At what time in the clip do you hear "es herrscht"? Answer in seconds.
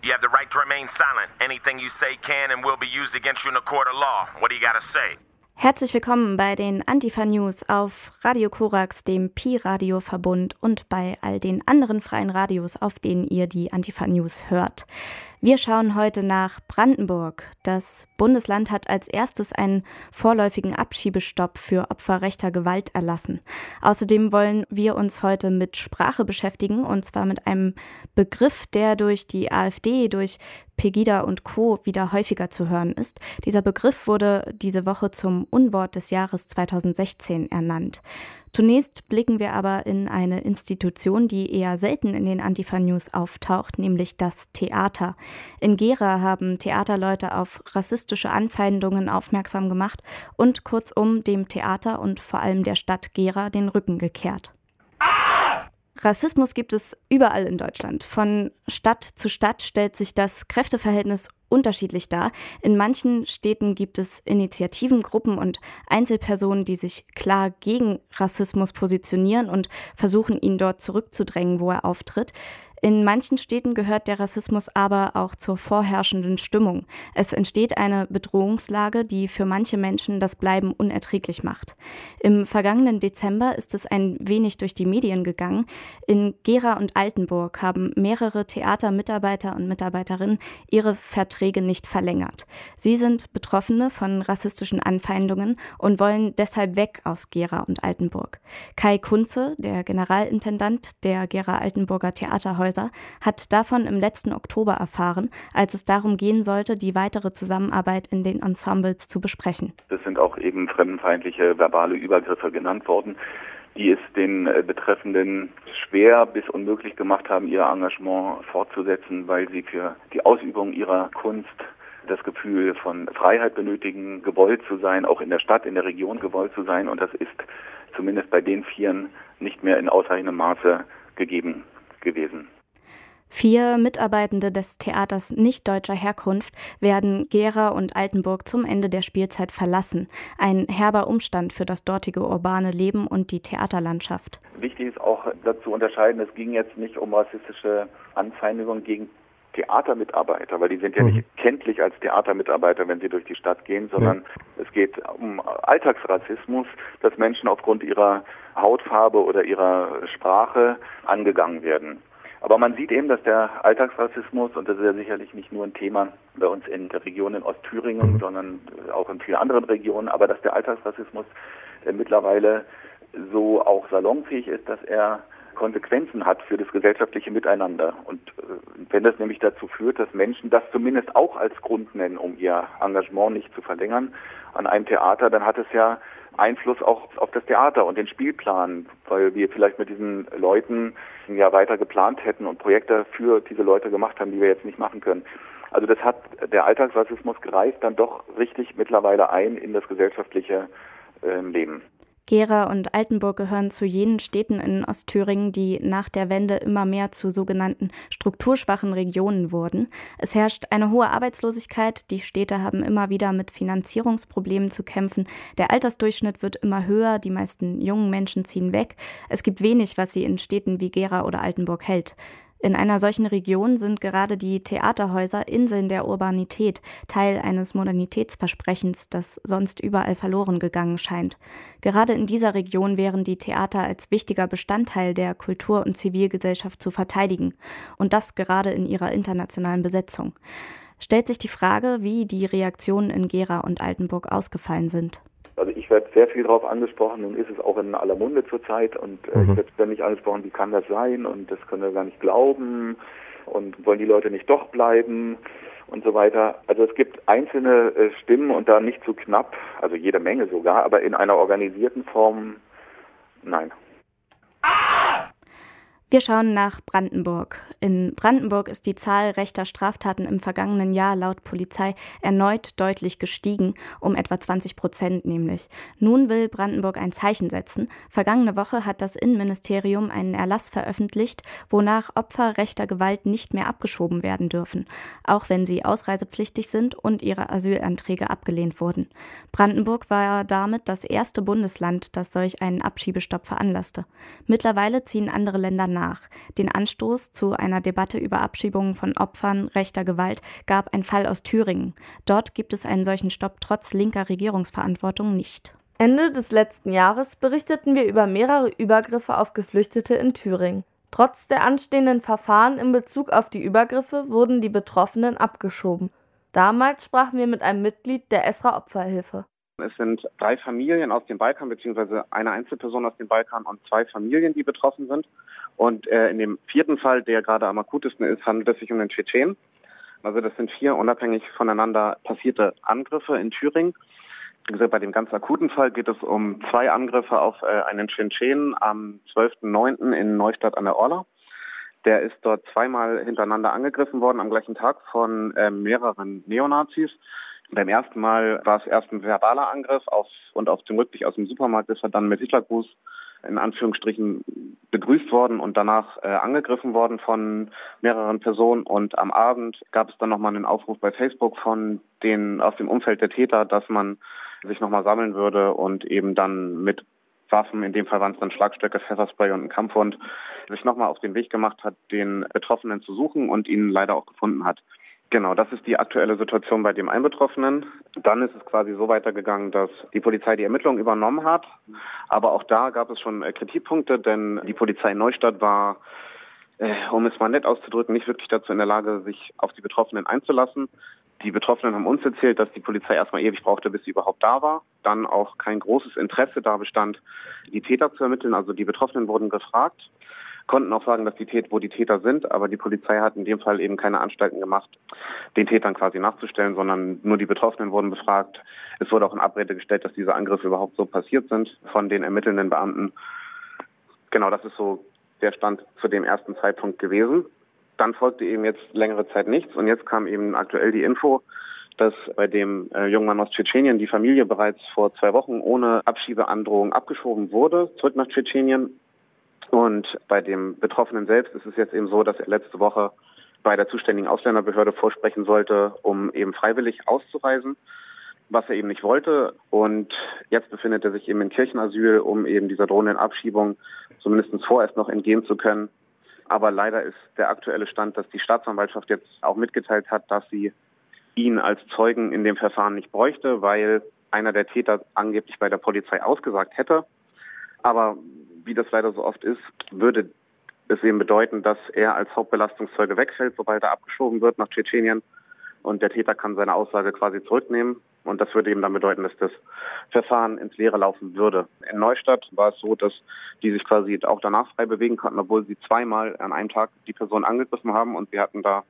210.18-210.66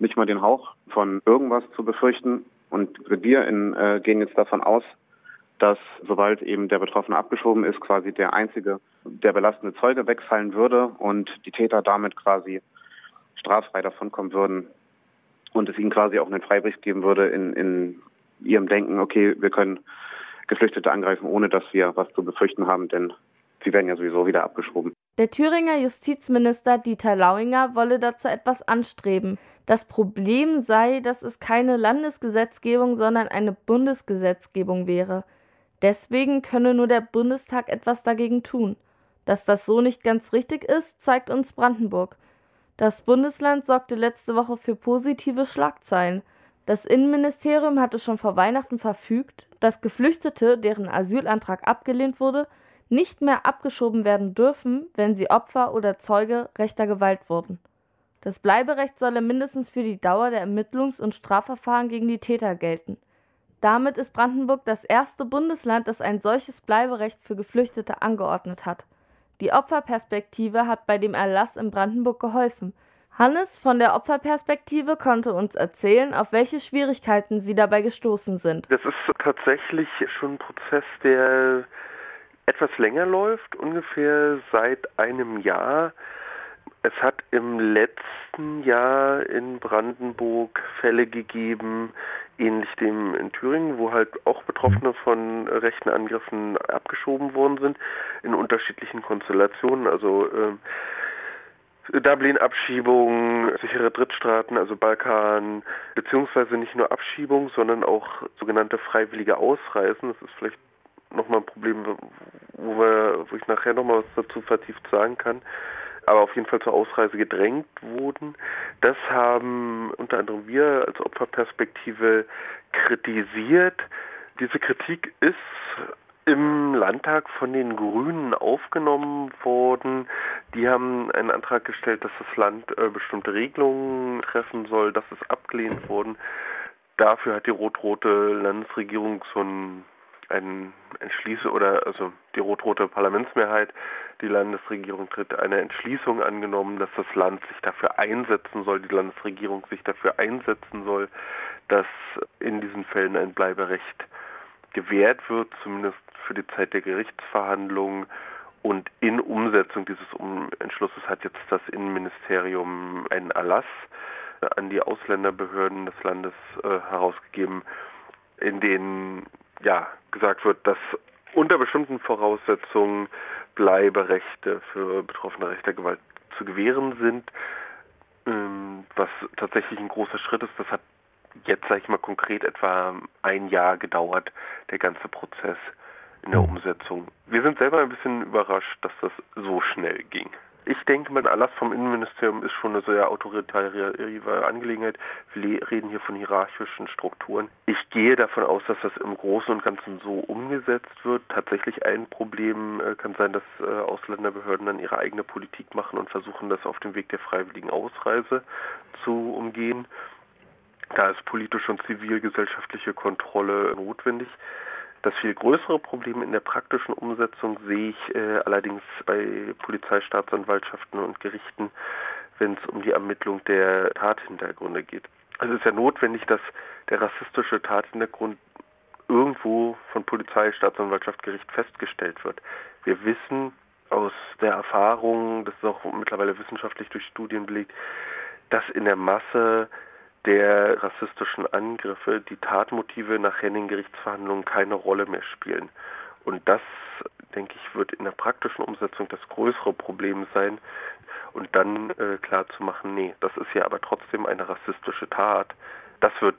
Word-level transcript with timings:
nicht 0.00 0.16
mal 0.16 0.26
den 0.26 0.40
Hauch 0.40 0.74
von 0.88 1.22
irgendwas 1.24 1.62
zu 1.76 1.84
befürchten. 1.84 2.44
Und 2.70 2.98
wir 3.08 3.46
in, 3.46 3.74
äh, 3.74 4.00
gehen 4.02 4.20
jetzt 4.20 4.36
davon 4.38 4.62
aus, 4.62 4.82
dass 5.60 5.78
sobald 6.06 6.42
eben 6.42 6.68
der 6.68 6.78
Betroffene 6.78 7.16
abgeschoben 7.16 7.64
ist, 7.64 7.80
quasi 7.80 8.12
der 8.12 8.32
einzige, 8.32 8.80
der 9.04 9.32
belastende 9.32 9.78
Zeuge 9.78 10.06
wegfallen 10.06 10.54
würde 10.54 10.86
und 10.98 11.30
die 11.44 11.52
Täter 11.52 11.82
damit 11.82 12.16
quasi 12.16 12.62
straffrei 13.36 13.82
davonkommen 13.82 14.32
würden 14.32 14.66
und 15.52 15.68
es 15.68 15.78
ihnen 15.78 15.90
quasi 15.90 16.18
auch 16.18 16.26
einen 16.26 16.42
Freibrief 16.42 16.80
geben 16.80 17.02
würde 17.02 17.28
in, 17.28 17.52
in 17.52 18.02
ihrem 18.42 18.68
Denken, 18.68 18.98
okay, 18.98 19.34
wir 19.38 19.50
können 19.50 19.80
Geflüchtete 20.48 20.90
angreifen, 20.90 21.26
ohne 21.26 21.48
dass 21.48 21.64
wir 21.72 21.94
was 21.94 22.12
zu 22.14 22.24
befürchten 22.24 22.66
haben, 22.66 22.88
denn 22.88 23.12
sie 23.64 23.72
werden 23.72 23.88
ja 23.88 23.96
sowieso 23.96 24.26
wieder 24.26 24.42
abgeschoben. 24.42 24.92
Der 25.18 25.30
Thüringer 25.30 25.76
Justizminister 25.76 26.78
Dieter 26.78 27.14
Lauinger 27.14 27.74
wolle 27.74 27.98
dazu 27.98 28.28
etwas 28.28 28.66
anstreben. 28.66 29.38
Das 29.66 29.84
Problem 29.84 30.60
sei, 30.60 31.00
dass 31.00 31.22
es 31.22 31.38
keine 31.38 31.76
Landesgesetzgebung, 31.76 32.96
sondern 32.96 33.28
eine 33.28 33.52
Bundesgesetzgebung 33.52 34.86
wäre. 34.86 35.24
Deswegen 35.82 36.42
könne 36.42 36.74
nur 36.74 36.86
der 36.86 37.00
Bundestag 37.00 37.68
etwas 37.68 38.02
dagegen 38.02 38.42
tun. 38.42 38.76
Dass 39.24 39.44
das 39.44 39.66
so 39.66 39.80
nicht 39.80 40.02
ganz 40.02 40.32
richtig 40.32 40.64
ist, 40.64 41.00
zeigt 41.00 41.30
uns 41.30 41.52
Brandenburg. 41.52 42.16
Das 42.76 43.02
Bundesland 43.02 43.66
sorgte 43.66 43.94
letzte 43.94 44.34
Woche 44.34 44.56
für 44.56 44.74
positive 44.74 45.46
Schlagzeilen. 45.46 46.22
Das 46.66 46.86
Innenministerium 46.86 47.80
hatte 47.80 47.98
schon 47.98 48.18
vor 48.18 48.36
Weihnachten 48.36 48.78
verfügt, 48.78 49.48
dass 49.60 49.80
Geflüchtete, 49.80 50.56
deren 50.56 50.88
Asylantrag 50.88 51.66
abgelehnt 51.66 52.20
wurde, 52.20 52.46
nicht 52.88 53.22
mehr 53.22 53.46
abgeschoben 53.46 54.04
werden 54.04 54.34
dürfen, 54.34 54.86
wenn 54.94 55.14
sie 55.14 55.30
Opfer 55.30 55.74
oder 55.74 55.98
Zeuge 55.98 56.50
rechter 56.58 56.86
Gewalt 56.86 57.28
wurden. 57.28 57.58
Das 58.20 58.38
Bleiberecht 58.38 58.98
solle 58.98 59.20
mindestens 59.20 59.70
für 59.70 59.82
die 59.82 60.00
Dauer 60.00 60.30
der 60.30 60.46
Ermittlungs- 60.46 61.00
und 61.00 61.14
Strafverfahren 61.14 61.88
gegen 61.88 62.08
die 62.08 62.18
Täter 62.18 62.54
gelten. 62.54 62.98
Damit 63.60 63.98
ist 63.98 64.14
Brandenburg 64.14 64.64
das 64.64 64.84
erste 64.84 65.24
Bundesland, 65.24 65.86
das 65.86 66.00
ein 66.00 66.20
solches 66.20 66.62
Bleiberecht 66.62 67.22
für 67.22 67.36
Geflüchtete 67.36 68.00
angeordnet 68.00 68.64
hat. 68.64 68.86
Die 69.40 69.52
Opferperspektive 69.52 70.66
hat 70.66 70.86
bei 70.86 70.98
dem 70.98 71.14
Erlass 71.14 71.56
in 71.56 71.70
Brandenburg 71.70 72.20
geholfen. 72.20 72.74
Hannes 73.18 73.58
von 73.58 73.78
der 73.78 73.94
Opferperspektive 73.94 74.96
konnte 74.96 75.32
uns 75.34 75.54
erzählen, 75.54 76.14
auf 76.14 76.32
welche 76.32 76.60
Schwierigkeiten 76.60 77.40
sie 77.40 77.54
dabei 77.54 77.82
gestoßen 77.82 78.38
sind. 78.38 78.70
Das 78.70 78.80
ist 78.84 78.94
tatsächlich 79.22 79.88
schon 80.18 80.34
ein 80.34 80.38
Prozess, 80.38 80.84
der 81.02 81.64
etwas 82.46 82.70
länger 82.78 83.04
läuft, 83.04 83.56
ungefähr 83.56 84.38
seit 84.52 84.88
einem 84.98 85.38
Jahr. 85.40 85.92
Es 86.82 86.94
hat 87.02 87.22
im 87.30 87.60
letzten 87.60 88.62
Jahr 88.64 89.26
in 89.26 89.58
Brandenburg 89.58 90.62
Fälle 90.80 91.06
gegeben, 91.06 91.92
ähnlich 92.38 92.70
dem 92.80 93.14
in 93.14 93.30
Thüringen, 93.32 93.76
wo 93.76 93.92
halt 93.92 94.08
auch 94.26 94.42
Betroffene 94.44 94.94
von 94.94 95.46
rechten 95.46 95.90
Angriffen 95.90 96.56
abgeschoben 96.56 97.34
worden 97.34 97.58
sind, 97.58 97.78
in 98.22 98.34
unterschiedlichen 98.34 99.02
Konstellationen. 99.02 99.86
Also 99.86 100.26
äh, 100.26 102.00
Dublin-Abschiebung, 102.00 103.50
sichere 103.60 103.90
Drittstaaten, 103.90 104.56
also 104.56 104.74
Balkan, 104.76 105.62
beziehungsweise 105.94 106.56
nicht 106.56 106.74
nur 106.74 106.90
Abschiebung, 106.90 107.50
sondern 107.54 107.84
auch 107.84 108.06
sogenannte 108.38 108.78
freiwillige 108.78 109.36
Ausreisen. 109.36 110.14
Das 110.14 110.22
ist 110.22 110.34
vielleicht 110.38 110.58
nochmal 111.12 111.40
ein 111.40 111.46
Problem, 111.46 111.84
wo, 112.54 112.78
wir, 112.78 113.26
wo 113.28 113.36
ich 113.36 113.46
nachher 113.48 113.74
nochmal 113.74 113.98
was 113.98 114.24
dazu 114.24 114.40
vertieft 114.40 114.86
sagen 114.90 115.18
kann. 115.18 115.42
Aber 116.06 116.20
auf 116.20 116.34
jeden 116.34 116.46
Fall 116.46 116.60
zur 116.60 116.72
Ausreise 116.72 117.16
gedrängt 117.16 117.68
wurden. 117.82 118.34
Das 118.80 118.96
haben 119.08 119.92
unter 119.96 120.18
anderem 120.18 120.46
wir 120.46 120.84
als 120.86 121.00
Opferperspektive 121.00 122.26
kritisiert. 122.72 123.80
Diese 124.38 124.58
Kritik 124.58 125.12
ist 125.20 125.36
im 126.24 126.74
Landtag 126.74 127.28
von 127.38 127.52
den 127.52 127.76
Grünen 127.76 128.34
aufgenommen 128.34 129.32
worden. 129.42 130.08
Die 130.54 130.68
haben 130.68 131.10
einen 131.12 131.30
Antrag 131.30 131.64
gestellt, 131.64 132.04
dass 132.04 132.12
das 132.18 132.36
Land 132.36 132.76
äh, 132.78 132.88
bestimmte 132.88 133.32
Regelungen 133.32 134.22
treffen 134.22 134.66
soll. 134.66 134.92
Das 134.92 135.04
ist 135.10 135.30
abgelehnt 135.30 135.88
worden. 135.88 136.16
Dafür 136.96 137.34
hat 137.36 137.46
die 137.46 137.50
rot-rote 137.50 138.08
Landesregierung 138.08 139.24
so 139.32 139.40
ein, 139.40 139.84
ein 140.30 140.72
Entschließung 141.00 141.52
oder 141.52 141.86
also 141.86 142.12
die 142.34 142.40
rot-rote 142.40 142.88
Parlamentsmehrheit, 142.88 143.72
die 144.20 144.28
Landesregierung 144.28 145.08
tritt 145.08 145.38
eine 145.38 145.60
Entschließung 145.60 146.22
angenommen, 146.22 146.78
dass 146.78 146.90
das 146.96 147.06
Land 147.14 147.44
sich 147.46 147.56
dafür 147.62 147.98
einsetzen 147.98 148.64
soll, 148.64 148.80
die 148.80 148.94
Landesregierung 148.94 149.66
sich 149.70 149.82
dafür 149.82 150.18
einsetzen 150.18 150.84
soll, 150.84 151.08
dass 151.68 151.86
in 152.38 152.60
diesen 152.60 152.84
Fällen 152.84 153.16
ein 153.16 153.32
Bleiberecht 153.32 154.04
gewährt 154.72 155.28
wird, 155.28 155.48
zumindest 155.62 155.98
für 156.26 156.34
die 156.34 156.46
Zeit 156.48 156.72
der 156.74 156.82
Gerichtsverhandlungen. 156.82 158.06
Und 158.62 158.90
in 159.00 159.20
Umsetzung 159.20 159.86
dieses 159.86 160.06
Entschlusses 160.58 161.02
hat 161.08 161.24
jetzt 161.24 161.38
das 161.48 161.62
Innenministerium 161.72 163.06
einen 163.10 163.30
Erlass 163.30 163.64
an 164.56 164.68
die 164.70 164.82
Ausländerbehörden 164.82 165.86
des 165.86 166.02
Landes 166.02 166.34
äh, 166.62 166.68
herausgegeben, 166.68 167.62
in 168.38 168.60
dem 168.60 169.26
ja 169.62 169.88
gesagt 170.10 170.44
wird, 170.44 170.66
dass 170.66 170.78
unter 171.34 171.58
bestimmten 171.58 171.98
Voraussetzungen 172.00 173.08
Bleiberechte 173.54 174.60
für 174.72 175.02
Betroffene 175.02 175.50
rechter 175.50 175.72
Gewalt 175.72 176.00
zu 176.38 176.44
gewähren 176.44 176.96
sind, 177.00 177.30
ähm, 178.26 178.84
was 178.96 179.08
tatsächlich 179.36 179.78
ein 179.78 179.88
großer 179.88 180.18
Schritt 180.18 180.42
ist. 180.42 180.52
Das 180.56 180.66
hat 180.68 180.80
jetzt, 181.44 181.66
sage 181.68 181.80
ich 181.82 181.88
mal 181.88 181.98
konkret, 181.98 182.44
etwa 182.44 182.94
ein 183.22 183.48
Jahr 183.48 183.76
gedauert, 183.76 184.32
der 184.70 184.78
ganze 184.78 185.08
Prozess 185.08 185.58
in 186.22 186.32
der 186.32 186.40
Umsetzung. 186.40 187.08
Wir 187.26 187.42
sind 187.42 187.58
selber 187.58 187.80
ein 187.80 187.88
bisschen 187.88 188.22
überrascht, 188.22 188.78
dass 188.82 188.92
das 189.00 189.12
so 189.36 189.60
schnell 189.60 190.02
ging. 190.10 190.30
Ich 190.66 190.78
denke, 190.84 191.12
mein 191.12 191.24
Erlass 191.24 191.50
vom 191.58 191.72
Innenministerium 191.72 192.44
ist 192.44 192.52
schon 192.52 192.72
eine 192.72 192.82
sehr 192.82 193.10
autoritäre 193.10 193.94
Angelegenheit. 194.46 194.98
Wir 195.34 195.70
reden 195.70 195.88
hier 195.88 196.00
von 196.00 196.16
hierarchischen 196.16 196.86
Strukturen. 196.88 197.48
Ich 197.66 197.78
gehe 197.90 198.14
davon 198.14 198.44
aus, 198.44 198.62
dass 198.66 198.76
das 198.82 198.92
im 198.98 199.16
Großen 199.16 199.52
und 199.52 199.62
Ganzen 199.62 200.00
so 200.04 200.20
umgesetzt 200.20 201.04
wird. 201.04 201.22
Tatsächlich 201.28 201.84
ein 201.86 202.06
Problem 202.08 202.80
äh, 202.80 202.94
kann 202.94 203.14
sein, 203.16 203.32
dass 203.32 203.42
äh, 203.60 203.64
Ausländerbehörden 203.64 204.66
dann 204.66 204.78
ihre 204.78 204.98
eigene 204.98 205.24
Politik 205.24 205.74
machen 205.74 205.98
und 205.98 206.10
versuchen, 206.10 206.50
das 206.50 206.64
auf 206.66 206.78
dem 206.80 206.94
Weg 206.94 207.08
der 207.08 207.18
freiwilligen 207.18 207.70
Ausreise 207.70 208.42
zu 209.04 209.34
umgehen. 209.34 209.86
Da 210.94 211.10
ist 211.10 211.24
politische 211.24 211.70
und 211.72 211.82
zivilgesellschaftliche 211.86 212.92
Kontrolle 212.92 213.74
notwendig. 213.76 214.28
Das 215.02 215.14
viel 215.20 215.34
größere 215.34 215.78
Problem 215.78 216.22
in 216.22 216.32
der 216.32 216.40
praktischen 216.40 216.92
Umsetzung 216.94 217.58
sehe 217.66 217.90
ich 217.90 218.14
äh, 218.14 218.40
allerdings 218.44 218.82
bei 219.06 219.54
Polizeistaatsanwaltschaften 219.60 221.00
und 221.00 221.20
Gerichten, 221.20 221.70
wenn 222.38 222.54
es 222.54 222.66
um 222.68 222.82
die 222.82 222.90
Ermittlung 222.90 223.42
der 223.44 223.90
Tathintergründe 223.94 224.82
geht. 224.82 225.04
Also 225.38 225.54
es 225.54 225.60
ist 225.60 225.64
ja 225.64 225.72
notwendig, 225.72 226.26
dass 226.26 226.40
der 226.90 227.00
rassistische 227.00 227.62
Tathintergrund 227.62 228.36
irgendwo 229.08 229.76
von 229.92 230.04
Polizei, 230.04 230.52
Staatsanwaltschaft, 230.52 231.22
Gericht 231.22 231.50
festgestellt 231.52 232.22
wird. 232.24 232.40
Wir 232.84 233.02
wissen 233.04 233.52
aus 233.88 234.12
der 234.40 234.52
Erfahrung, 234.52 235.44
das 235.44 235.54
ist 235.54 235.64
auch 235.64 235.82
mittlerweile 235.92 236.38
wissenschaftlich 236.38 236.88
durch 236.90 237.04
Studien 237.06 237.46
belegt, 237.46 237.72
dass 238.50 238.62
in 238.74 238.84
der 238.84 238.96
Masse 238.96 239.68
der 240.26 240.82
rassistischen 240.82 241.46
Angriffe 241.52 242.20
die 242.20 242.36
Tatmotive 242.36 243.18
nachher 243.18 243.48
in 243.48 243.54
den 243.54 243.68
Gerichtsverhandlungen 243.68 244.44
keine 244.44 244.74
Rolle 244.74 245.06
mehr 245.06 245.22
spielen. 245.22 245.68
Und 246.24 246.46
das, 246.46 246.60
denke 247.34 247.54
ich, 247.56 247.74
wird 247.74 247.92
in 247.92 248.04
der 248.04 248.12
praktischen 248.12 248.64
Umsetzung 248.64 249.08
das 249.08 249.20
größere 249.28 249.72
Problem 249.72 250.26
sein. 250.34 250.58
Und 251.32 251.48
dann 251.52 251.90
äh, 251.90 252.18
klar 252.20 252.46
zu 252.56 252.62
machen, 252.62 252.94
nee, 252.94 253.14
das 253.20 253.34
ist 253.36 253.54
ja 253.54 253.64
aber 253.64 253.80
trotzdem 253.80 254.26
eine 254.26 254.48
rassistische 254.48 255.08
Tat. 255.08 255.54
Das 256.00 256.12
wird, 256.20 256.34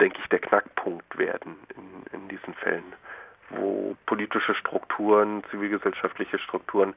denke 0.00 0.18
ich, 0.22 0.28
der 0.28 0.38
Knackpunkt 0.38 1.18
werden 1.18 1.56
in, 1.76 2.20
in 2.20 2.28
diesen 2.28 2.54
Fällen 2.54 2.92
wo 3.50 3.96
politische 4.04 4.54
Strukturen, 4.54 5.42
zivilgesellschaftliche 5.50 6.38
Strukturen 6.38 6.94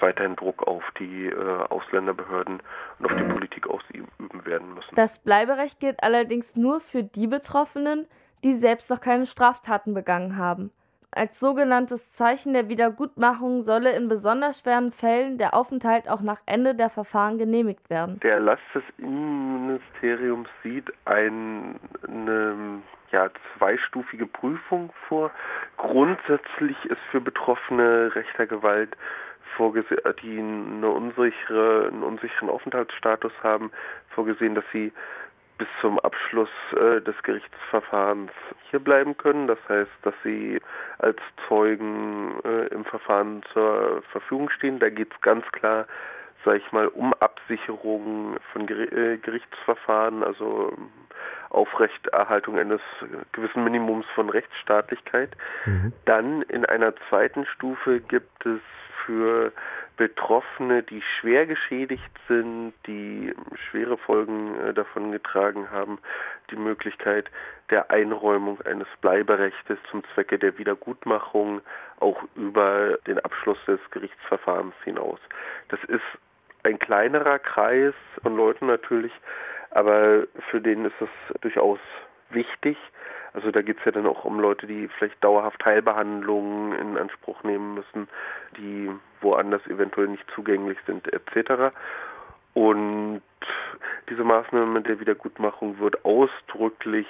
weiterhin 0.00 0.36
Druck 0.36 0.66
auf 0.66 0.84
die 0.98 1.28
äh, 1.28 1.64
Ausländerbehörden 1.70 2.60
und 2.98 3.06
auf 3.06 3.16
die 3.16 3.24
Politik 3.24 3.66
ausüben 3.66 4.08
werden 4.46 4.74
müssen. 4.74 4.94
Das 4.94 5.18
Bleiberecht 5.18 5.80
gilt 5.80 6.02
allerdings 6.02 6.56
nur 6.56 6.80
für 6.80 7.02
die 7.02 7.26
Betroffenen, 7.26 8.06
die 8.42 8.54
selbst 8.54 8.90
noch 8.90 9.00
keine 9.00 9.26
Straftaten 9.26 9.94
begangen 9.94 10.36
haben. 10.36 10.70
Als 11.16 11.38
sogenanntes 11.38 12.10
Zeichen 12.10 12.54
der 12.54 12.68
Wiedergutmachung 12.68 13.62
solle 13.62 13.92
in 13.92 14.08
besonders 14.08 14.60
schweren 14.60 14.90
Fällen 14.90 15.38
der 15.38 15.54
Aufenthalt 15.54 16.08
auch 16.08 16.22
nach 16.22 16.40
Ende 16.44 16.74
der 16.74 16.90
Verfahren 16.90 17.38
genehmigt 17.38 17.88
werden. 17.88 18.18
Der 18.20 18.34
Erlass 18.34 18.58
des 18.74 18.82
Innenministeriums 18.98 20.48
sieht 20.64 20.92
ein, 21.04 21.78
eine 22.08 22.82
ja, 23.12 23.30
zweistufige 23.56 24.26
Prüfung 24.26 24.92
vor. 25.08 25.30
Grundsätzlich 25.76 26.76
ist 26.86 27.00
für 27.12 27.20
Betroffene 27.20 28.10
rechter 28.16 28.46
Gewalt 28.46 28.96
vorgesehen, 29.56 30.00
die 30.22 30.38
eine 30.38 30.88
unsichere, 30.88 31.88
einen 31.88 32.02
unsicheren 32.02 32.50
Aufenthaltsstatus 32.50 33.32
haben, 33.42 33.70
vorgesehen, 34.10 34.54
dass 34.54 34.64
sie 34.72 34.92
bis 35.58 35.68
zum 35.80 35.98
Abschluss 36.00 36.48
äh, 36.72 37.00
des 37.00 37.14
Gerichtsverfahrens 37.22 38.32
hier 38.70 38.80
bleiben 38.80 39.16
können. 39.16 39.46
Das 39.46 39.58
heißt, 39.68 39.90
dass 40.02 40.14
sie 40.24 40.60
als 40.98 41.18
Zeugen 41.48 42.40
äh, 42.44 42.66
im 42.74 42.84
Verfahren 42.84 43.42
zur 43.52 44.02
Verfügung 44.10 44.50
stehen. 44.50 44.80
Da 44.80 44.90
geht 44.90 45.12
es 45.12 45.20
ganz 45.20 45.46
klar, 45.52 45.86
sage 46.44 46.58
ich 46.58 46.72
mal, 46.72 46.88
um 46.88 47.14
Absicherung 47.14 48.36
von 48.52 48.66
Ger 48.66 48.92
äh, 48.92 49.16
Gerichtsverfahren, 49.18 50.24
also 50.24 50.72
Aufrechterhaltung 51.50 52.58
eines 52.58 52.80
gewissen 53.30 53.62
Minimums 53.62 54.06
von 54.16 54.28
Rechtsstaatlichkeit. 54.28 55.36
Mhm. 55.66 55.92
Dann 56.04 56.42
in 56.42 56.64
einer 56.64 56.94
zweiten 57.08 57.46
Stufe 57.46 58.00
gibt 58.00 58.44
es 58.44 58.60
für 59.04 59.52
Betroffene, 59.96 60.82
die 60.82 61.02
schwer 61.20 61.46
geschädigt 61.46 62.10
sind, 62.28 62.72
die 62.86 63.32
schwere 63.70 63.96
Folgen 63.96 64.58
äh, 64.60 64.74
davon 64.74 65.12
getragen 65.12 65.70
haben, 65.70 65.98
die 66.50 66.56
Möglichkeit 66.56 67.30
der 67.70 67.90
Einräumung 67.90 68.60
eines 68.62 68.88
Bleiberechtes 69.00 69.78
zum 69.90 70.02
Zwecke 70.14 70.38
der 70.38 70.58
Wiedergutmachung 70.58 71.60
auch 72.00 72.22
über 72.34 72.98
den 73.06 73.18
Abschluss 73.20 73.58
des 73.66 73.80
Gerichtsverfahrens 73.90 74.74
hinaus. 74.84 75.20
Das 75.68 75.82
ist 75.84 76.02
ein 76.64 76.78
kleinerer 76.78 77.38
Kreis 77.38 77.94
von 78.22 78.36
Leuten 78.36 78.66
natürlich, 78.66 79.12
aber 79.70 80.26
für 80.50 80.60
den 80.60 80.84
ist 80.86 81.00
es 81.00 81.40
durchaus 81.40 81.78
wichtig. 82.30 82.76
Also 83.34 83.50
da 83.50 83.62
geht 83.62 83.78
es 83.78 83.84
ja 83.84 83.92
dann 83.92 84.06
auch 84.06 84.24
um 84.24 84.38
Leute, 84.38 84.66
die 84.66 84.88
vielleicht 84.88 85.22
dauerhaft 85.22 85.64
Heilbehandlungen 85.64 86.72
in 86.78 86.96
Anspruch 86.96 87.42
nehmen 87.42 87.74
müssen, 87.74 88.08
die 88.56 88.90
woanders 89.20 89.66
eventuell 89.66 90.08
nicht 90.08 90.24
zugänglich 90.34 90.78
sind 90.86 91.12
etc. 91.12 91.74
Und 92.54 93.22
diese 94.08 94.22
Maßnahme 94.22 94.80
der 94.82 95.00
Wiedergutmachung 95.00 95.80
wird 95.80 96.04
ausdrücklich 96.04 97.08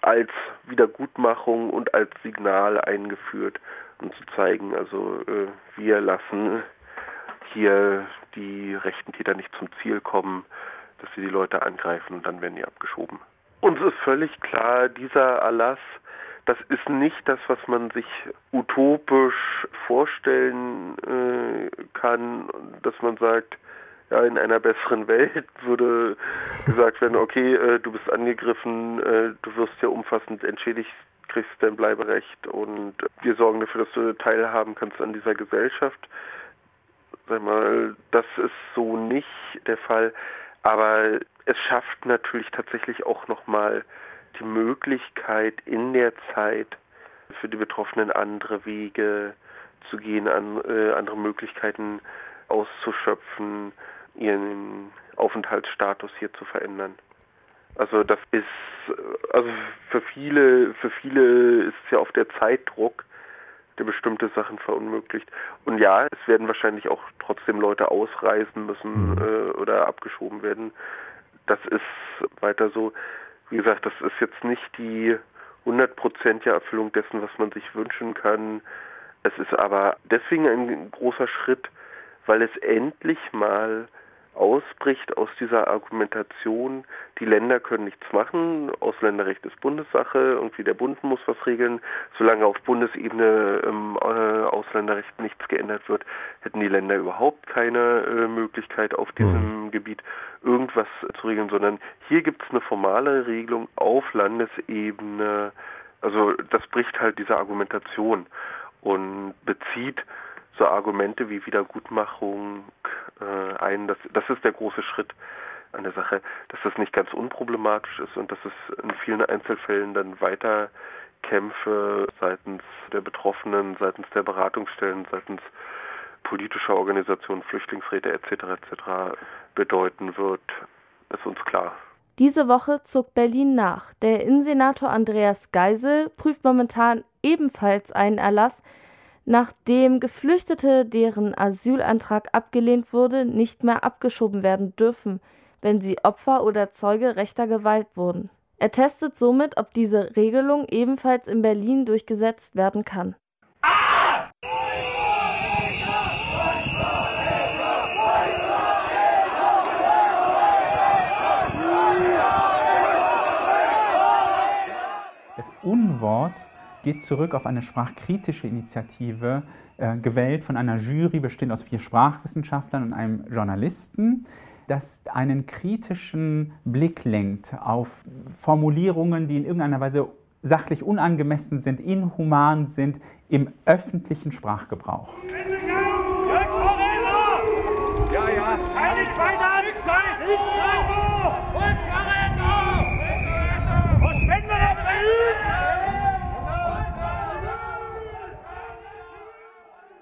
als 0.00 0.30
Wiedergutmachung 0.64 1.70
und 1.70 1.92
als 1.92 2.10
Signal 2.22 2.80
eingeführt, 2.80 3.58
um 4.00 4.12
zu 4.12 4.24
zeigen, 4.36 4.76
also 4.76 5.22
äh, 5.26 5.48
wir 5.76 6.00
lassen 6.00 6.62
hier 7.52 8.06
die 8.36 8.74
rechten 8.76 9.12
Täter 9.12 9.34
nicht 9.34 9.50
zum 9.58 9.68
Ziel 9.82 10.00
kommen, 10.00 10.44
dass 10.98 11.10
sie 11.14 11.22
die 11.22 11.28
Leute 11.28 11.62
angreifen 11.62 12.14
und 12.14 12.26
dann 12.26 12.40
werden 12.40 12.56
die 12.56 12.64
abgeschoben. 12.64 13.18
Uns 13.64 13.80
ist 13.80 13.96
völlig 14.04 14.30
klar, 14.42 14.90
dieser 14.90 15.38
Erlass, 15.38 15.78
das 16.44 16.58
ist 16.68 16.86
nicht 16.86 17.16
das, 17.24 17.38
was 17.46 17.56
man 17.66 17.90
sich 17.92 18.04
utopisch 18.52 19.66
vorstellen 19.86 20.98
äh, 20.98 21.70
kann, 21.94 22.50
dass 22.82 22.92
man 23.00 23.16
sagt, 23.16 23.56
ja, 24.10 24.22
in 24.24 24.36
einer 24.36 24.60
besseren 24.60 25.08
Welt 25.08 25.46
würde 25.62 26.18
gesagt 26.66 27.00
werden, 27.00 27.16
okay, 27.16 27.54
äh, 27.54 27.78
du 27.78 27.92
bist 27.92 28.12
angegriffen, 28.12 28.98
äh, 29.00 29.30
du 29.40 29.56
wirst 29.56 29.80
ja 29.80 29.88
umfassend 29.88 30.44
entschädigt, 30.44 30.92
kriegst 31.28 31.50
dein 31.60 31.74
Bleiberecht 31.74 32.46
und 32.46 32.92
wir 33.22 33.34
sorgen 33.36 33.60
dafür, 33.60 33.86
dass 33.86 33.94
du 33.94 34.12
teilhaben 34.12 34.74
kannst 34.74 35.00
an 35.00 35.14
dieser 35.14 35.34
Gesellschaft. 35.34 36.06
Sag 37.30 37.40
mal, 37.40 37.96
das 38.10 38.26
ist 38.36 38.52
so 38.74 38.98
nicht 38.98 39.26
der 39.66 39.78
Fall. 39.78 40.12
Aber 40.64 41.18
es 41.46 41.56
schafft 41.68 42.06
natürlich 42.06 42.50
tatsächlich 42.50 43.04
auch 43.06 43.28
nochmal 43.28 43.84
die 44.38 44.44
Möglichkeit 44.44 45.54
in 45.66 45.92
der 45.92 46.12
Zeit 46.34 46.76
für 47.40 47.48
die 47.48 47.56
Betroffenen 47.56 48.10
andere 48.10 48.64
Wege 48.64 49.34
zu 49.90 49.96
gehen, 49.96 50.28
an, 50.28 50.60
äh, 50.66 50.92
andere 50.92 51.16
Möglichkeiten 51.16 52.00
auszuschöpfen, 52.48 53.72
ihren 54.14 54.92
Aufenthaltsstatus 55.16 56.10
hier 56.18 56.32
zu 56.34 56.44
verändern. 56.44 56.94
Also 57.76 58.04
das 58.04 58.18
ist 58.30 58.44
also 59.32 59.48
für 59.90 60.00
viele 60.00 60.74
für 60.74 60.90
viele 60.90 61.64
ist 61.64 61.74
es 61.84 61.90
ja 61.92 61.98
auf 61.98 62.12
der 62.12 62.28
Zeitdruck, 62.38 63.04
der 63.78 63.84
bestimmte 63.84 64.30
Sachen 64.34 64.58
verunmöglicht. 64.58 65.28
Und 65.64 65.78
ja, 65.78 66.06
es 66.06 66.28
werden 66.28 66.46
wahrscheinlich 66.46 66.88
auch 66.88 67.02
trotzdem 67.18 67.60
Leute 67.60 67.90
ausreisen 67.90 68.66
müssen 68.66 69.10
mhm. 69.10 69.18
äh, 69.18 69.50
oder 69.58 69.88
abgeschoben 69.88 70.42
werden. 70.42 70.72
Das 71.46 71.58
ist 71.66 72.40
weiter 72.40 72.70
so. 72.70 72.92
Wie 73.50 73.56
gesagt, 73.56 73.84
das 73.84 73.92
ist 74.00 74.20
jetzt 74.20 74.42
nicht 74.44 74.62
die 74.78 75.16
hundertprozentige 75.64 76.50
Erfüllung 76.50 76.92
dessen, 76.92 77.22
was 77.22 77.30
man 77.38 77.52
sich 77.52 77.74
wünschen 77.74 78.14
kann. 78.14 78.60
Es 79.22 79.32
ist 79.38 79.52
aber 79.54 79.96
deswegen 80.10 80.46
ein 80.46 80.90
großer 80.90 81.28
Schritt, 81.28 81.68
weil 82.26 82.42
es 82.42 82.54
endlich 82.58 83.18
mal 83.32 83.88
ausbricht 84.34 85.16
aus 85.16 85.28
dieser 85.38 85.68
Argumentation, 85.68 86.84
die 87.18 87.24
Länder 87.24 87.60
können 87.60 87.84
nichts 87.84 88.04
machen, 88.12 88.70
Ausländerrecht 88.80 89.44
ist 89.46 89.60
Bundessache, 89.60 90.18
irgendwie 90.18 90.64
der 90.64 90.74
Bund 90.74 91.02
muss 91.04 91.20
was 91.26 91.36
regeln. 91.46 91.80
Solange 92.18 92.44
auf 92.46 92.60
Bundesebene 92.62 93.62
im 93.64 93.96
äh, 93.96 94.44
Ausländerrecht 94.44 95.20
nichts 95.20 95.46
geändert 95.48 95.88
wird, 95.88 96.04
hätten 96.40 96.60
die 96.60 96.68
Länder 96.68 96.96
überhaupt 96.96 97.46
keine 97.46 98.04
äh, 98.06 98.28
Möglichkeit 98.28 98.94
auf 98.94 99.10
diesem 99.12 99.64
mhm. 99.64 99.70
Gebiet 99.70 100.02
irgendwas 100.42 100.88
zu 101.20 101.26
regeln, 101.26 101.48
sondern 101.48 101.78
hier 102.08 102.22
gibt 102.22 102.42
es 102.42 102.50
eine 102.50 102.60
formale 102.60 103.26
Regelung 103.26 103.68
auf 103.76 104.04
Landesebene. 104.12 105.52
Also 106.00 106.32
das 106.50 106.66
bricht 106.68 107.00
halt 107.00 107.18
diese 107.18 107.36
Argumentation 107.36 108.26
und 108.82 109.34
bezieht 109.46 110.04
so 110.58 110.66
Argumente 110.66 111.28
wie 111.28 111.44
Wiedergutmachung 111.46 112.64
äh, 113.20 113.56
ein. 113.62 113.88
Das, 113.88 113.98
das 114.12 114.24
ist 114.28 114.44
der 114.44 114.52
große 114.52 114.82
Schritt 114.82 115.12
an 115.72 115.84
der 115.84 115.92
Sache, 115.92 116.22
dass 116.48 116.60
das 116.62 116.76
nicht 116.78 116.92
ganz 116.92 117.12
unproblematisch 117.12 117.98
ist 117.98 118.16
und 118.16 118.30
dass 118.30 118.38
es 118.44 118.78
in 118.82 118.92
vielen 119.04 119.24
Einzelfällen 119.24 119.94
dann 119.94 120.20
weiter 120.20 120.70
Kämpfe 121.22 122.06
seitens 122.20 122.62
der 122.92 123.00
Betroffenen, 123.00 123.76
seitens 123.80 124.06
der 124.14 124.22
Beratungsstellen, 124.22 125.06
seitens 125.10 125.40
politischer 126.22 126.76
Organisationen, 126.76 127.42
Flüchtlingsräte 127.42 128.12
etc. 128.12 128.30
etc. 128.32 129.16
bedeuten 129.54 130.16
wird, 130.16 130.42
ist 131.10 131.26
uns 131.26 131.38
klar. 131.44 131.74
Diese 132.18 132.46
Woche 132.46 132.82
zog 132.84 133.12
Berlin 133.14 133.54
nach. 133.54 133.92
Der 133.94 134.22
Innensenator 134.22 134.90
Andreas 134.90 135.50
Geisel 135.50 136.10
prüft 136.10 136.44
momentan 136.44 137.02
ebenfalls 137.22 137.90
einen 137.90 138.18
Erlass, 138.18 138.62
nachdem 139.24 140.00
Geflüchtete, 140.00 140.84
deren 140.84 141.36
Asylantrag 141.36 142.28
abgelehnt 142.32 142.92
wurde, 142.92 143.24
nicht 143.24 143.64
mehr 143.64 143.84
abgeschoben 143.84 144.42
werden 144.42 144.74
dürfen, 144.76 145.20
wenn 145.60 145.80
sie 145.80 145.98
Opfer 146.04 146.44
oder 146.44 146.72
Zeuge 146.72 147.16
rechter 147.16 147.46
Gewalt 147.46 147.86
wurden. 147.94 148.30
Er 148.58 148.70
testet 148.70 149.16
somit, 149.16 149.56
ob 149.56 149.74
diese 149.74 150.14
Regelung 150.16 150.66
ebenfalls 150.68 151.26
in 151.26 151.42
Berlin 151.42 151.86
durchgesetzt 151.86 152.54
werden 152.54 152.84
kann. 152.84 153.16
Das 165.36 165.50
Unwort 165.62 166.34
geht 166.84 167.02
zurück 167.02 167.34
auf 167.34 167.46
eine 167.46 167.62
sprachkritische 167.62 168.46
Initiative, 168.46 169.42
äh, 169.78 169.96
gewählt 169.96 170.44
von 170.44 170.56
einer 170.56 170.76
Jury 170.76 171.18
bestehend 171.18 171.52
aus 171.52 171.62
vier 171.62 171.80
Sprachwissenschaftlern 171.80 172.84
und 172.84 172.92
einem 172.92 173.24
Journalisten, 173.32 174.26
das 174.68 175.02
einen 175.12 175.46
kritischen 175.46 176.52
Blick 176.64 177.04
lenkt 177.04 177.54
auf 177.60 178.04
Formulierungen, 178.32 179.26
die 179.28 179.36
in 179.36 179.44
irgendeiner 179.44 179.80
Weise 179.80 180.08
sachlich 180.42 180.82
unangemessen 180.82 181.58
sind, 181.58 181.80
inhuman 181.80 182.66
sind 182.66 183.00
im 183.28 183.48
öffentlichen 183.64 184.30
Sprachgebrauch. 184.30 185.08
Ja, 188.12 188.24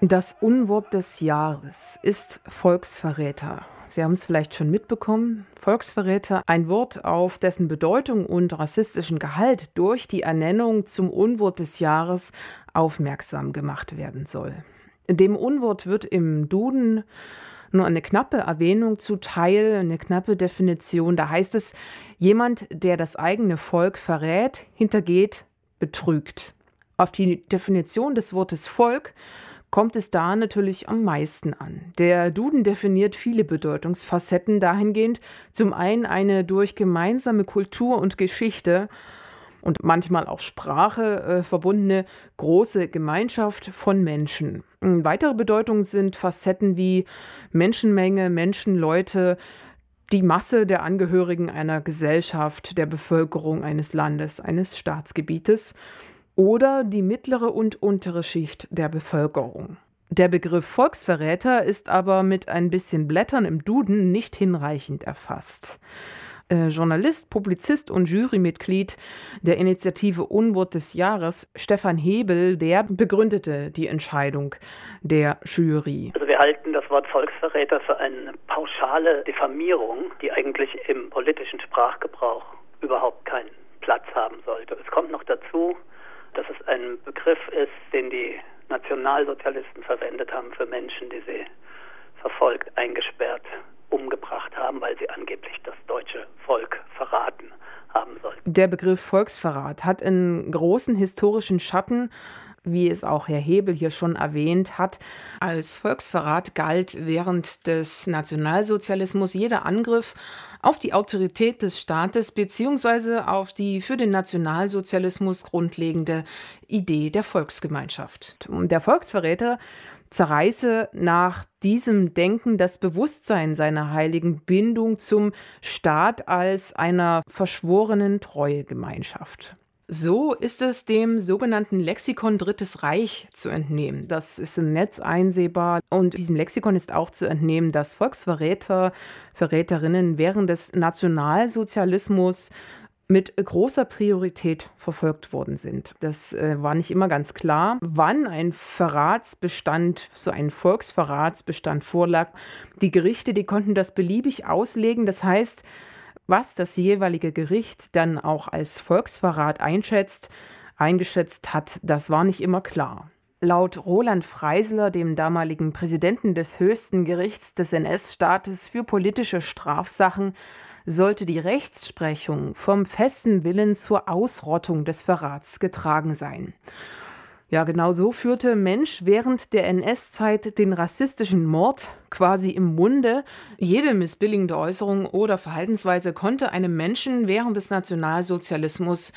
Das 0.05 0.37
Unwort 0.41 0.93
des 0.95 1.21
Jahres 1.21 1.97
ist 2.03 2.41
Volksverräter. 2.49 3.65
Sie 3.87 4.03
haben 4.03 4.15
es 4.15 4.27
vielleicht 4.27 4.53
schon 4.53 4.69
mitbekommen. 4.69 5.47
Volksverräter, 5.55 6.43
ein 6.47 6.67
Wort, 6.67 7.05
auf 7.05 7.39
dessen 7.39 7.69
Bedeutung 7.69 8.27
und 8.27 8.59
rassistischen 8.59 9.21
Gehalt 9.21 9.71
durch 9.79 10.09
die 10.09 10.23
Ernennung 10.23 10.87
zum 10.87 11.09
Unwort 11.09 11.61
des 11.61 11.79
Jahres 11.79 12.33
aufmerksam 12.75 13.53
gemacht 13.53 13.97
werden 13.97 14.27
soll. 14.27 14.65
Dem 15.09 15.37
Unwort 15.37 15.87
wird 15.87 16.05
im 16.05 16.49
Duden 16.49 17.05
nur 17.71 17.87
eine 17.87 18.03
knappe 18.03 18.39
Erwähnung 18.39 18.99
zuteil, 18.99 19.77
eine 19.77 19.99
knappe 19.99 20.37
Definition. 20.37 21.15
Da 21.15 21.29
heißt 21.29 21.55
es, 21.55 21.75
jemand, 22.19 22.67
der 22.73 22.97
das 22.97 23.15
eigene 23.15 23.57
Volk 23.57 23.99
verrät, 23.99 24.67
hintergeht, 24.75 25.45
betrügt. 25.79 26.55
Auf 26.97 27.13
die 27.13 27.47
Definition 27.47 28.17
des 28.17 28.35
Wortes 28.35 28.67
Volk 28.67 29.15
kommt 29.73 29.97
es 29.97 30.11
da 30.11 30.37
natürlich 30.37 30.89
am 30.89 31.03
meisten 31.03 31.55
an. 31.55 31.81
Der 31.99 32.31
Duden 32.31 32.63
definiert 32.63 33.17
viele 33.17 33.43
Bedeutungsfacetten 33.43 34.61
dahingehend, 34.61 35.21
zum 35.51 35.73
einen 35.73 36.07
eine 36.07 36.45
durch 36.45 36.77
gemeinsame 36.77 37.45
Kultur 37.45 37.99
und 37.99 38.19
Geschichte 38.19 38.89
und 39.63 39.83
manchmal 39.83 40.27
auch 40.27 40.41
Sprache 40.41 41.23
äh, 41.23 41.43
verbundene 41.43 42.05
große 42.37 42.89
Gemeinschaft 42.89 43.67
von 43.69 44.05
Menschen. 44.05 44.63
Weitere 44.81 45.33
Bedeutungen 45.33 45.85
sind 45.85 46.17
Facetten 46.17 46.77
wie 46.77 47.07
Menschenmenge, 47.51 48.29
Menschenleute, 48.29 49.39
die 50.13 50.23
Masse 50.23 50.67
der 50.67 50.83
Angehörigen 50.83 51.49
einer 51.49 51.81
Gesellschaft, 51.81 52.77
der 52.77 52.85
Bevölkerung 52.85 53.65
eines 53.65 53.95
Landes, 53.95 54.39
eines 54.39 54.77
Staatsgebietes 54.77 55.75
oder 56.37 56.85
die 56.85 57.03
mittlere 57.03 57.55
und 57.55 57.83
untere 57.83 58.23
Schicht 58.23 58.67
der 58.71 58.89
Bevölkerung. 58.89 59.77
Der 60.11 60.29
Begriff 60.29 60.67
Volksverräter 60.67 61.63
ist 61.63 61.89
aber 61.89 62.23
mit 62.23 62.49
ein 62.49 62.69
bisschen 62.69 63.09
Blättern 63.09 63.47
im 63.47 63.65
Duden 63.65 64.13
nicht 64.13 64.37
hinreichend 64.37 65.05
erfasst. 65.05 65.81
Äh, 66.51 66.69
Journalist, 66.69 67.31
Publizist 67.31 67.91
und 67.91 68.11
Jurymitglied 68.11 68.99
der 69.41 69.57
Initiative 69.57 70.25
Unwort 70.25 70.75
des 70.75 70.93
Jahres, 70.93 71.51
Stefan 71.57 71.97
Hebel, 71.97 72.59
der 72.59 72.85
begründete 72.87 73.71
die 73.71 73.87
Entscheidung 73.87 74.55
der 75.01 75.39
Jury. 75.45 76.13
Also 76.15 76.27
wir 76.27 76.39
halten 76.39 76.75
das 76.75 76.89
Wort 76.91 77.07
Volksverräter 77.07 77.81
für 77.81 77.97
eine 77.97 78.35
pauschale 78.49 79.25
Diffamierung, 79.25 80.13
die 80.21 80.31
eigentlich 80.31 80.77
im 80.89 81.09
politischen 81.09 81.59
Sprachgebrauch 81.61 82.45
überhaupt 82.83 83.25
keinen 83.25 83.51
Platz 83.81 84.05
haben 84.15 84.37
sollte. 84.45 84.77
Es 84.79 84.91
kommt 84.91 85.11
noch 85.11 85.25
dazu, 85.25 85.75
dass 86.43 86.57
es 86.59 86.69
ein 86.69 86.99
Begriff 87.05 87.39
ist, 87.49 87.71
den 87.93 88.11
die 88.11 88.39
Nationalsozialisten 88.69 89.83
verwendet 89.83 90.33
haben 90.33 90.53
für 90.55 90.67
Menschen, 90.67 91.11
die 91.11 91.23
sie 91.27 91.45
verfolgt, 92.21 92.71
eingesperrt, 92.77 93.43
umgebracht 93.91 94.57
haben, 94.57 94.81
weil 94.81 94.97
sie 94.99 95.09
angeblich 95.11 95.55
das 95.65 95.75
deutsche 95.87 96.27
Volk 96.47 96.81
verraten 96.97 97.53
haben 97.93 98.19
sollten. 98.23 98.41
Der 98.53 98.69
Begriff 98.69 99.01
Volksverrat 99.01 99.85
hat 99.85 100.03
einen 100.03 100.51
großen 100.51 100.97
historischen 100.97 101.61
Schatten 101.61 102.11
wie 102.65 102.89
es 102.89 103.03
auch 103.03 103.29
Herr 103.29 103.41
Hebel 103.41 103.75
hier 103.75 103.91
schon 103.91 104.17
erwähnt 104.17 104.79
hat, 104.79 104.99
als 105.41 105.79
Volksverrat 105.79 106.55
galt 106.55 106.97
während 106.97 107.67
des 107.67 108.07
Nationalsozialismus 108.07 109.35
jeder 109.35 109.67
Angriff 109.67 110.15
auf 110.63 110.79
die 110.79 110.95
Autorität 110.95 111.61
des 111.61 111.79
Staates 111.81 112.33
bzw. 112.33 113.19
auf 113.19 113.53
die 113.53 113.81
für 113.81 113.97
den 113.97 114.11
Nationalsozialismus 114.11 115.45
grundlegende 115.45 116.25
Idee 116.69 117.11
der 117.11 117.25
Volksgemeinschaft. 117.25 118.39
Der 118.49 118.81
Volksverräter 118.81 119.59
zerreiße 120.11 120.91
nach 120.93 121.47
diesem 121.63 122.15
Denken 122.15 122.59
das 122.59 122.79
Bewusstsein 122.79 123.55
seiner 123.55 123.93
heiligen 123.93 124.41
Bindung 124.41 124.99
zum 124.99 125.33
Staat 125.61 126.29
als 126.29 126.75
einer 126.75 127.23
verschworenen 127.27 128.21
Treuegemeinschaft. 128.21 129.57
So 129.95 130.33
ist 130.33 130.63
es 130.63 130.87
dem 130.87 131.19
sogenannten 131.19 131.79
Lexikon 131.79 132.39
Drittes 132.39 132.83
Reich 132.83 133.29
zu 133.35 133.51
entnehmen. 133.51 134.09
Das 134.09 134.39
ist 134.39 134.57
im 134.57 134.73
Netz 134.73 135.01
einsehbar 135.01 135.81
und 135.91 136.17
diesem 136.17 136.35
Lexikon 136.35 136.77
ist 136.77 136.95
auch 136.95 137.11
zu 137.11 137.27
entnehmen, 137.29 137.73
dass 137.73 137.93
Volksverräter, 137.93 138.95
Verräterinnen 139.35 140.17
während 140.17 140.49
des 140.49 140.73
Nationalsozialismus 140.73 142.49
mit 143.07 143.37
großer 143.37 143.85
Priorität 143.85 144.71
verfolgt 144.79 145.35
worden 145.35 145.59
sind. 145.59 145.93
Das 146.01 146.33
äh, 146.33 146.57
war 146.63 146.75
nicht 146.75 146.91
immer 146.91 147.09
ganz 147.09 147.35
klar, 147.35 147.77
wann 147.83 148.27
ein 148.27 148.53
Verratsbestand, 148.53 150.09
so 150.15 150.31
ein 150.31 150.49
Volksverratsbestand 150.49 151.85
vorlag. 151.85 152.31
Die 152.81 152.93
Gerichte, 152.93 153.35
die 153.35 153.45
konnten 153.45 153.75
das 153.75 153.93
beliebig 153.93 154.47
auslegen. 154.47 155.05
Das 155.05 155.23
heißt, 155.23 155.63
was 156.33 156.55
das 156.55 156.77
jeweilige 156.77 157.31
Gericht 157.31 157.95
dann 157.95 158.19
auch 158.19 158.49
als 158.49 158.81
Volksverrat 158.81 159.61
einschätzt, 159.61 160.31
eingeschätzt 160.79 161.53
hat, 161.53 161.79
das 161.83 162.09
war 162.09 162.25
nicht 162.25 162.41
immer 162.41 162.63
klar. 162.63 163.11
Laut 163.43 163.85
Roland 163.85 164.25
Freisler, 164.25 164.91
dem 164.91 165.15
damaligen 165.15 165.75
Präsidenten 165.75 166.35
des 166.35 166.59
höchsten 166.59 167.05
Gerichts 167.05 167.53
des 167.53 167.75
NS-Staates 167.75 168.67
für 168.67 168.83
politische 168.83 169.43
Strafsachen, 169.43 170.35
sollte 170.87 171.27
die 171.27 171.39
Rechtsprechung 171.39 172.55
vom 172.55 172.87
festen 172.87 173.45
Willen 173.45 173.75
zur 173.75 174.09
Ausrottung 174.09 174.87
des 174.87 175.03
Verrats 175.03 175.61
getragen 175.61 176.15
sein. 176.15 176.55
Ja, 177.53 177.65
genau 177.65 177.93
so 177.93 178.13
führte 178.13 178.57
Mensch 178.57 179.03
während 179.05 179.53
der 179.53 179.67
NS-Zeit 179.69 180.57
den 180.57 180.73
rassistischen 180.73 181.45
Mord 181.45 181.91
quasi 182.09 182.49
im 182.49 182.75
Munde. 182.75 183.25
Jede 183.59 183.93
missbilligende 183.93 184.57
Äußerung 184.57 185.05
oder 185.05 185.37
Verhaltensweise 185.37 186.15
konnte 186.15 186.51
einem 186.51 186.75
Menschen 186.75 187.29
während 187.29 187.55
des 187.55 187.69
Nationalsozialismus 187.69 189.13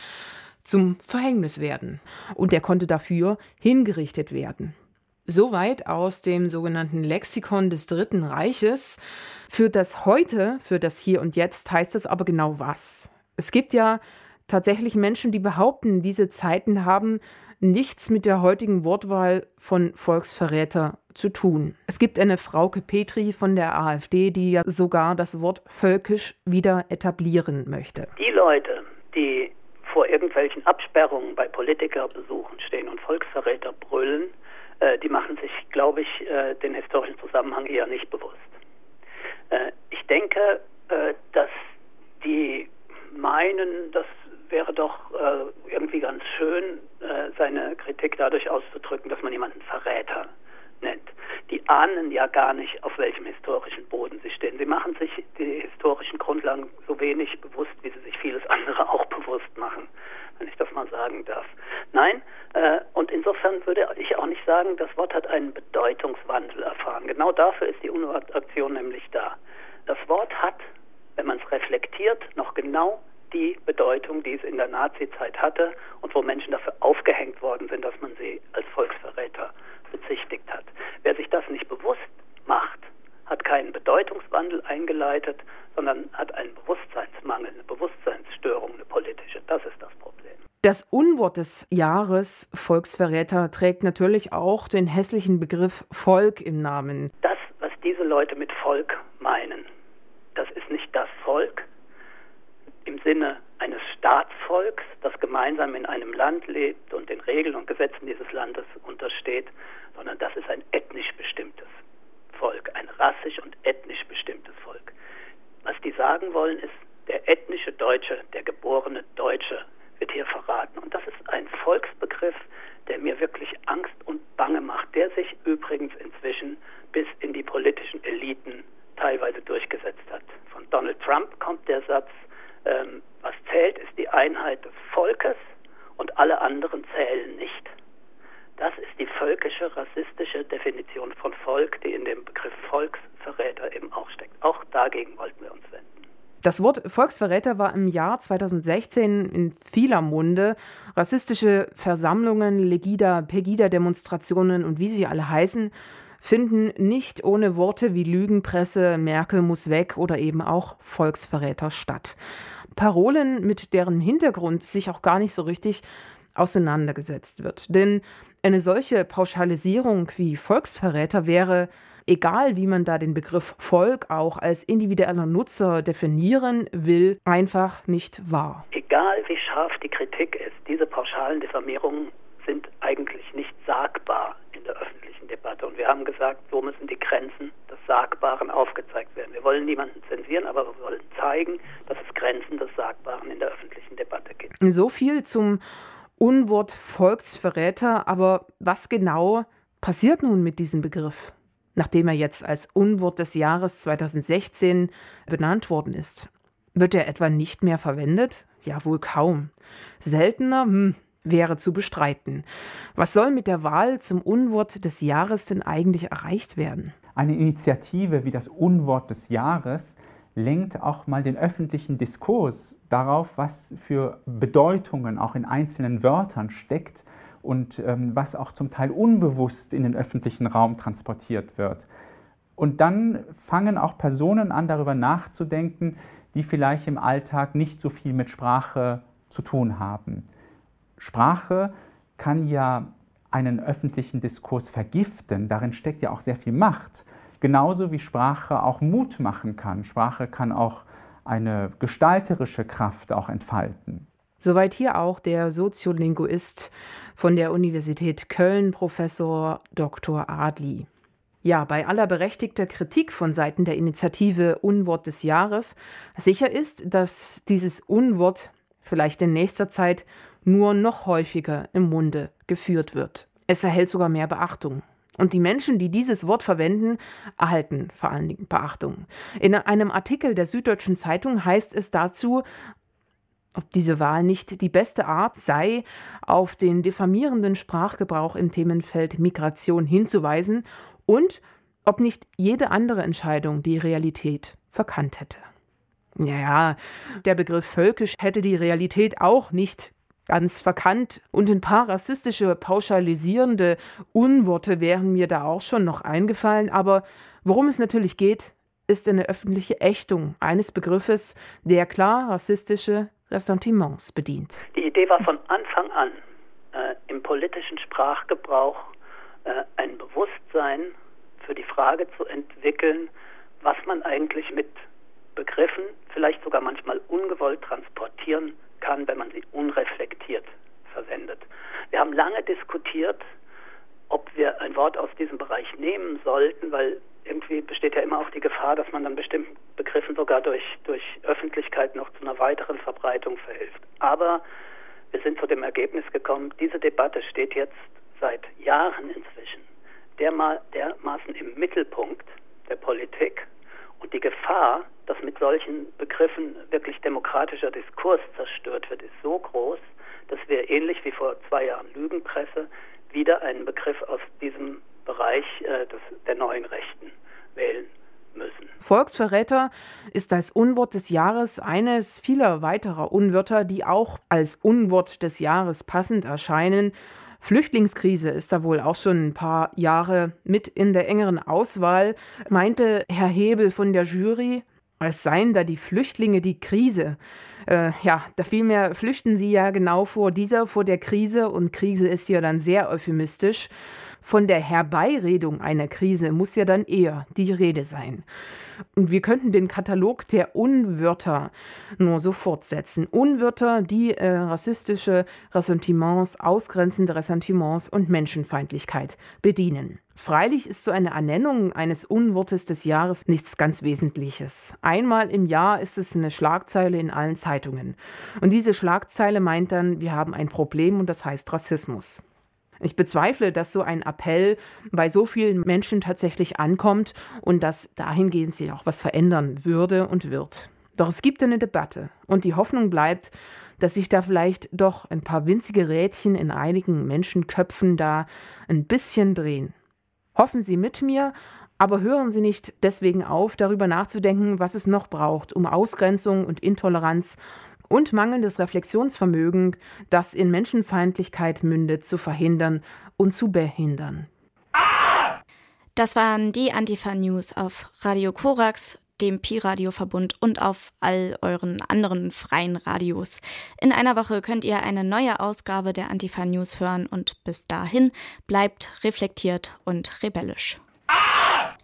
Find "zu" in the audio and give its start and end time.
21.13-21.29, 211.57-211.73, 239.29-239.41, 322.17-322.25, 342.13-342.21, 345.39-345.47, 452.05-452.17, 453.33-453.51